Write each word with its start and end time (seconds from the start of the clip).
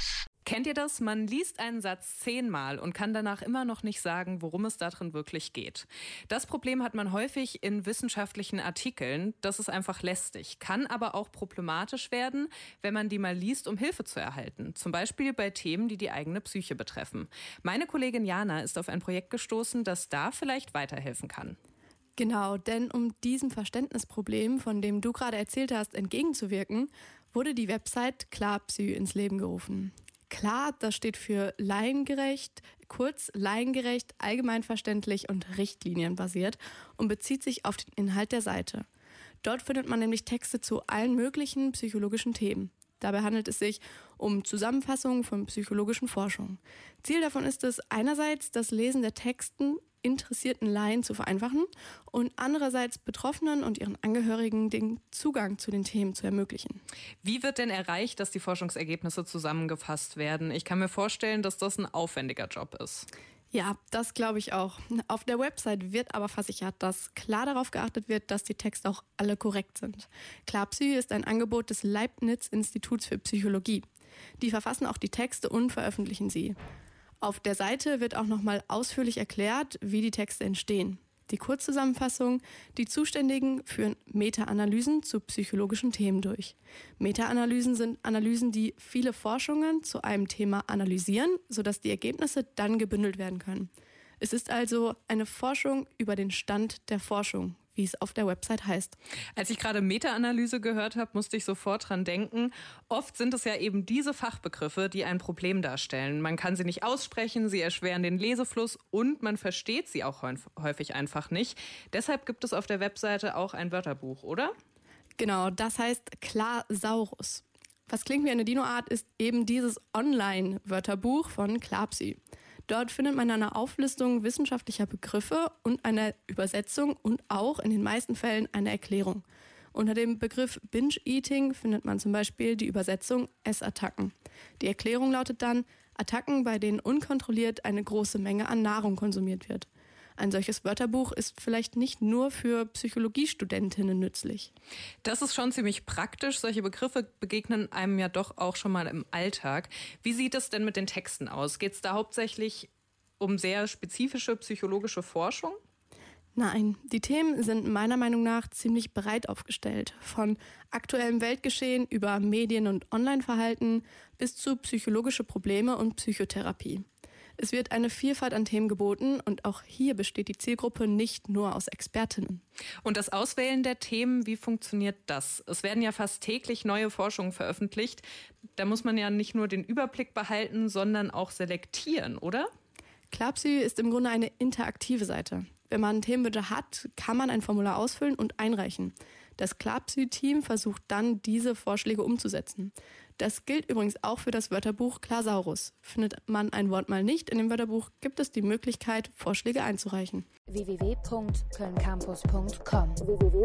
Campus. 0.00 0.26
Kennt 0.46 0.66
ihr 0.66 0.74
das? 0.74 1.00
Man 1.00 1.28
liest 1.28 1.60
einen 1.60 1.80
Satz 1.80 2.18
zehnmal 2.18 2.78
und 2.80 2.92
kann 2.92 3.14
danach 3.14 3.40
immer 3.40 3.64
noch 3.64 3.84
nicht 3.84 4.00
sagen, 4.00 4.42
worum 4.42 4.64
es 4.64 4.78
darin 4.78 5.12
wirklich 5.12 5.52
geht. 5.52 5.86
Das 6.26 6.44
Problem 6.44 6.82
hat 6.82 6.94
man 6.94 7.12
häufig 7.12 7.62
in 7.62 7.86
wissenschaftlichen 7.86 8.58
Artikeln. 8.58 9.34
Das 9.42 9.60
ist 9.60 9.70
einfach 9.70 10.02
lästig, 10.02 10.58
kann 10.58 10.86
aber 10.86 11.14
auch 11.14 11.30
problematisch 11.30 12.10
werden, 12.10 12.48
wenn 12.82 12.94
man 12.94 13.08
die 13.08 13.18
mal 13.18 13.36
liest, 13.36 13.68
um 13.68 13.76
Hilfe 13.76 14.02
zu 14.02 14.18
erhalten. 14.18 14.74
Zum 14.74 14.90
Beispiel 14.90 15.32
bei 15.32 15.50
Themen, 15.50 15.86
die 15.88 15.98
die 15.98 16.10
eigene 16.10 16.40
Psyche 16.40 16.74
betreffen. 16.74 17.28
Meine 17.62 17.86
Kollegin 17.86 18.24
Jana 18.24 18.60
ist 18.62 18.76
auf 18.76 18.88
ein 18.88 19.00
Projekt 19.00 19.30
gestoßen, 19.30 19.84
das 19.84 20.08
da 20.08 20.32
vielleicht 20.32 20.74
weiterhelfen 20.74 21.28
kann. 21.28 21.58
Genau, 22.20 22.58
denn 22.58 22.90
um 22.90 23.18
diesem 23.24 23.50
Verständnisproblem, 23.50 24.58
von 24.58 24.82
dem 24.82 25.00
du 25.00 25.10
gerade 25.10 25.38
erzählt 25.38 25.72
hast, 25.72 25.94
entgegenzuwirken, 25.94 26.90
wurde 27.32 27.54
die 27.54 27.66
Website 27.66 28.30
Klarpsy 28.30 28.92
ins 28.92 29.14
Leben 29.14 29.38
gerufen. 29.38 29.90
Klar, 30.28 30.74
das 30.80 30.94
steht 30.94 31.16
für 31.16 31.54
laiengerecht, 31.56 32.60
kurz 32.88 33.30
laiengerecht, 33.32 34.14
allgemeinverständlich 34.18 35.30
und 35.30 35.56
richtlinienbasiert 35.56 36.58
und 36.98 37.08
bezieht 37.08 37.42
sich 37.42 37.64
auf 37.64 37.78
den 37.78 37.90
Inhalt 37.96 38.32
der 38.32 38.42
Seite. 38.42 38.84
Dort 39.42 39.62
findet 39.62 39.88
man 39.88 40.00
nämlich 40.00 40.26
Texte 40.26 40.60
zu 40.60 40.82
allen 40.88 41.14
möglichen 41.14 41.72
psychologischen 41.72 42.34
Themen. 42.34 42.70
Dabei 42.98 43.22
handelt 43.22 43.48
es 43.48 43.58
sich 43.58 43.80
um 44.18 44.44
Zusammenfassungen 44.44 45.24
von 45.24 45.46
psychologischen 45.46 46.06
Forschungen. 46.06 46.58
Ziel 47.02 47.22
davon 47.22 47.46
ist 47.46 47.64
es 47.64 47.80
einerseits, 47.88 48.50
das 48.50 48.72
Lesen 48.72 49.00
der 49.00 49.14
Texten 49.14 49.78
interessierten 50.02 50.68
Laien 50.68 51.02
zu 51.02 51.14
vereinfachen 51.14 51.64
und 52.10 52.32
andererseits 52.36 52.98
Betroffenen 52.98 53.62
und 53.62 53.78
ihren 53.78 53.98
Angehörigen 54.02 54.70
den 54.70 55.00
Zugang 55.10 55.58
zu 55.58 55.70
den 55.70 55.84
Themen 55.84 56.14
zu 56.14 56.24
ermöglichen. 56.26 56.80
Wie 57.22 57.42
wird 57.42 57.58
denn 57.58 57.70
erreicht, 57.70 58.20
dass 58.20 58.30
die 58.30 58.40
Forschungsergebnisse 58.40 59.24
zusammengefasst 59.24 60.16
werden? 60.16 60.50
Ich 60.50 60.64
kann 60.64 60.78
mir 60.78 60.88
vorstellen, 60.88 61.42
dass 61.42 61.58
das 61.58 61.78
ein 61.78 61.86
aufwendiger 61.86 62.46
Job 62.46 62.76
ist. 62.80 63.06
Ja, 63.52 63.76
das 63.90 64.14
glaube 64.14 64.38
ich 64.38 64.52
auch. 64.52 64.78
Auf 65.08 65.24
der 65.24 65.40
Website 65.40 65.92
wird 65.92 66.14
aber 66.14 66.28
versichert, 66.28 66.76
dass 66.78 67.12
klar 67.14 67.46
darauf 67.46 67.72
geachtet 67.72 68.08
wird, 68.08 68.30
dass 68.30 68.44
die 68.44 68.54
Texte 68.54 68.88
auch 68.88 69.02
alle 69.16 69.36
korrekt 69.36 69.78
sind. 69.78 70.08
Klarpsy 70.46 70.94
ist 70.94 71.10
ein 71.10 71.24
Angebot 71.24 71.70
des 71.70 71.82
Leibniz 71.82 72.46
Instituts 72.46 73.06
für 73.06 73.18
Psychologie. 73.18 73.82
Die 74.40 74.50
verfassen 74.50 74.86
auch 74.86 74.98
die 74.98 75.08
Texte 75.08 75.48
und 75.48 75.72
veröffentlichen 75.72 76.30
sie. 76.30 76.54
Auf 77.20 77.38
der 77.38 77.54
Seite 77.54 78.00
wird 78.00 78.16
auch 78.16 78.26
nochmal 78.26 78.64
ausführlich 78.68 79.18
erklärt, 79.18 79.78
wie 79.82 80.00
die 80.00 80.10
Texte 80.10 80.44
entstehen. 80.44 80.98
Die 81.30 81.36
Kurzzusammenfassung, 81.36 82.40
die 82.76 82.86
Zuständigen 82.86 83.62
führen 83.64 83.94
Meta-Analysen 84.06 85.02
zu 85.02 85.20
psychologischen 85.20 85.92
Themen 85.92 86.22
durch. 86.22 86.56
Meta-Analysen 86.98 87.76
sind 87.76 87.98
Analysen, 88.02 88.52
die 88.52 88.74
viele 88.78 89.12
Forschungen 89.12 89.84
zu 89.84 90.02
einem 90.02 90.28
Thema 90.28 90.64
analysieren, 90.66 91.30
sodass 91.48 91.80
die 91.80 91.90
Ergebnisse 91.90 92.46
dann 92.56 92.78
gebündelt 92.78 93.18
werden 93.18 93.38
können. 93.38 93.68
Es 94.18 94.32
ist 94.32 94.50
also 94.50 94.94
eine 95.06 95.26
Forschung 95.26 95.86
über 95.98 96.16
den 96.16 96.30
Stand 96.30 96.90
der 96.90 97.00
Forschung, 97.00 97.54
wie 97.74 97.84
es 97.84 98.00
auf 98.00 98.12
der 98.12 98.26
Website 98.26 98.66
heißt. 98.66 98.96
Als 99.36 99.50
ich 99.50 99.58
gerade 99.58 99.80
Meta-Analyse 99.80 100.60
gehört 100.60 100.96
habe, 100.96 101.10
musste 101.14 101.36
ich 101.36 101.44
sofort 101.44 101.88
dran 101.88 102.04
denken. 102.04 102.52
Oft 102.88 103.16
sind 103.16 103.34
es 103.34 103.44
ja 103.44 103.56
eben 103.56 103.86
diese 103.86 104.14
Fachbegriffe, 104.14 104.88
die 104.88 105.04
ein 105.04 105.18
Problem 105.18 105.62
darstellen. 105.62 106.20
Man 106.20 106.36
kann 106.36 106.56
sie 106.56 106.64
nicht 106.64 106.82
aussprechen, 106.82 107.48
sie 107.48 107.60
erschweren 107.60 108.02
den 108.02 108.18
Lesefluss 108.18 108.78
und 108.90 109.22
man 109.22 109.36
versteht 109.36 109.88
sie 109.88 110.04
auch 110.04 110.22
häufig 110.58 110.94
einfach 110.94 111.30
nicht. 111.30 111.58
Deshalb 111.92 112.26
gibt 112.26 112.44
es 112.44 112.52
auf 112.52 112.66
der 112.66 112.80
Webseite 112.80 113.36
auch 113.36 113.54
ein 113.54 113.72
Wörterbuch, 113.72 114.22
oder? 114.22 114.52
Genau, 115.16 115.50
das 115.50 115.78
heißt 115.78 116.20
Klarsaurus. 116.20 117.44
Was 117.88 118.04
klingt 118.04 118.24
wie 118.24 118.30
eine 118.30 118.44
Dinoart, 118.44 118.88
ist 118.88 119.06
eben 119.18 119.46
dieses 119.46 119.80
Online-Wörterbuch 119.92 121.28
von 121.28 121.58
Klarpsy. 121.58 122.16
Dort 122.70 122.92
findet 122.92 123.16
man 123.16 123.28
eine 123.32 123.56
Auflistung 123.56 124.22
wissenschaftlicher 124.22 124.86
Begriffe 124.86 125.50
und 125.64 125.84
eine 125.84 126.14
Übersetzung 126.28 126.96
und 127.02 127.20
auch 127.26 127.58
in 127.58 127.72
den 127.72 127.82
meisten 127.82 128.14
Fällen 128.14 128.46
eine 128.52 128.70
Erklärung. 128.70 129.24
Unter 129.72 129.92
dem 129.92 130.20
Begriff 130.20 130.60
Binge-Eating 130.70 131.52
findet 131.52 131.84
man 131.84 131.98
zum 131.98 132.12
Beispiel 132.12 132.54
die 132.54 132.68
Übersetzung 132.68 133.28
Essattacken. 133.42 134.12
Die 134.62 134.68
Erklärung 134.68 135.10
lautet 135.10 135.42
dann 135.42 135.64
Attacken, 135.96 136.44
bei 136.44 136.60
denen 136.60 136.78
unkontrolliert 136.78 137.64
eine 137.64 137.82
große 137.82 138.20
Menge 138.20 138.48
an 138.48 138.62
Nahrung 138.62 138.94
konsumiert 138.94 139.48
wird. 139.48 139.66
Ein 140.20 140.30
solches 140.30 140.64
Wörterbuch 140.64 141.12
ist 141.12 141.40
vielleicht 141.40 141.76
nicht 141.76 142.02
nur 142.02 142.30
für 142.30 142.66
Psychologiestudentinnen 142.66 143.98
nützlich. 143.98 144.52
Das 145.02 145.22
ist 145.22 145.34
schon 145.34 145.50
ziemlich 145.50 145.86
praktisch. 145.86 146.40
Solche 146.40 146.60
Begriffe 146.60 147.10
begegnen 147.20 147.72
einem 147.72 147.98
ja 147.98 148.10
doch 148.10 148.36
auch 148.36 148.56
schon 148.56 148.70
mal 148.70 148.86
im 148.86 149.06
Alltag. 149.12 149.70
Wie 150.02 150.12
sieht 150.12 150.34
es 150.34 150.50
denn 150.50 150.66
mit 150.66 150.76
den 150.76 150.86
Texten 150.86 151.26
aus? 151.26 151.58
Geht 151.58 151.72
es 151.72 151.80
da 151.80 151.94
hauptsächlich 151.94 152.68
um 153.16 153.38
sehr 153.38 153.66
spezifische 153.66 154.36
psychologische 154.36 155.02
Forschung? 155.02 155.54
Nein, 156.34 156.76
die 156.84 157.00
Themen 157.00 157.42
sind 157.42 157.66
meiner 157.66 157.96
Meinung 157.96 158.22
nach 158.22 158.48
ziemlich 158.48 158.92
breit 158.92 159.26
aufgestellt. 159.28 159.94
Von 160.00 160.36
aktuellem 160.70 161.22
Weltgeschehen 161.22 161.86
über 161.86 162.20
Medien- 162.20 162.66
und 162.66 162.86
Online-Verhalten 162.92 163.84
bis 164.18 164.36
zu 164.36 164.56
psychologische 164.56 165.24
Probleme 165.24 165.78
und 165.78 165.96
Psychotherapie. 165.96 166.84
Es 167.42 167.52
wird 167.52 167.72
eine 167.72 167.88
Vielfalt 167.88 168.34
an 168.34 168.44
Themen 168.44 168.68
geboten 168.68 169.18
und 169.24 169.46
auch 169.46 169.62
hier 169.62 169.94
besteht 169.94 170.28
die 170.28 170.36
Zielgruppe 170.36 170.86
nicht 170.86 171.30
nur 171.30 171.56
aus 171.56 171.68
Expertinnen. 171.68 172.42
Und 172.82 172.98
das 172.98 173.08
Auswählen 173.08 173.62
der 173.62 173.78
Themen, 173.78 174.26
wie 174.26 174.36
funktioniert 174.36 174.96
das? 175.06 175.42
Es 175.46 175.62
werden 175.62 175.82
ja 175.82 175.90
fast 175.90 176.22
täglich 176.22 176.66
neue 176.66 176.90
Forschungen 176.90 177.32
veröffentlicht. 177.32 178.02
Da 178.56 178.66
muss 178.66 178.84
man 178.84 178.98
ja 178.98 179.08
nicht 179.08 179.34
nur 179.34 179.48
den 179.48 179.64
Überblick 179.64 180.12
behalten, 180.12 180.68
sondern 180.68 181.10
auch 181.10 181.30
selektieren, 181.30 182.18
oder? 182.18 182.46
Klarpsy 183.10 183.56
ist 183.56 183.78
im 183.78 183.90
Grunde 183.90 184.10
eine 184.10 184.30
interaktive 184.38 185.06
Seite. 185.06 185.46
Wenn 185.70 185.80
man 185.80 186.02
Themenwünsche 186.02 186.50
hat, 186.50 186.90
kann 186.96 187.16
man 187.16 187.30
ein 187.30 187.40
Formular 187.40 187.78
ausfüllen 187.78 188.16
und 188.16 188.38
einreichen. 188.38 188.92
Das 189.40 189.56
Klarpsy-Team 189.56 190.42
versucht 190.42 190.82
dann, 190.88 191.22
diese 191.22 191.54
Vorschläge 191.54 192.02
umzusetzen. 192.02 192.72
Das 193.16 193.46
gilt 193.46 193.70
übrigens 193.70 193.94
auch 194.02 194.18
für 194.18 194.30
das 194.30 194.50
Wörterbuch 194.50 195.00
Klasaurus. 195.00 195.72
Findet 195.80 196.16
man 196.26 196.52
ein 196.52 196.68
Wort 196.68 196.90
mal 196.90 197.02
nicht 197.02 197.30
in 197.30 197.38
dem 197.38 197.48
Wörterbuch, 197.48 197.88
gibt 198.02 198.20
es 198.20 198.30
die 198.30 198.42
Möglichkeit, 198.42 199.10
Vorschläge 199.14 199.62
einzureichen. 199.62 200.26
www.kölncampus.com 200.46 202.96
www 202.98 203.40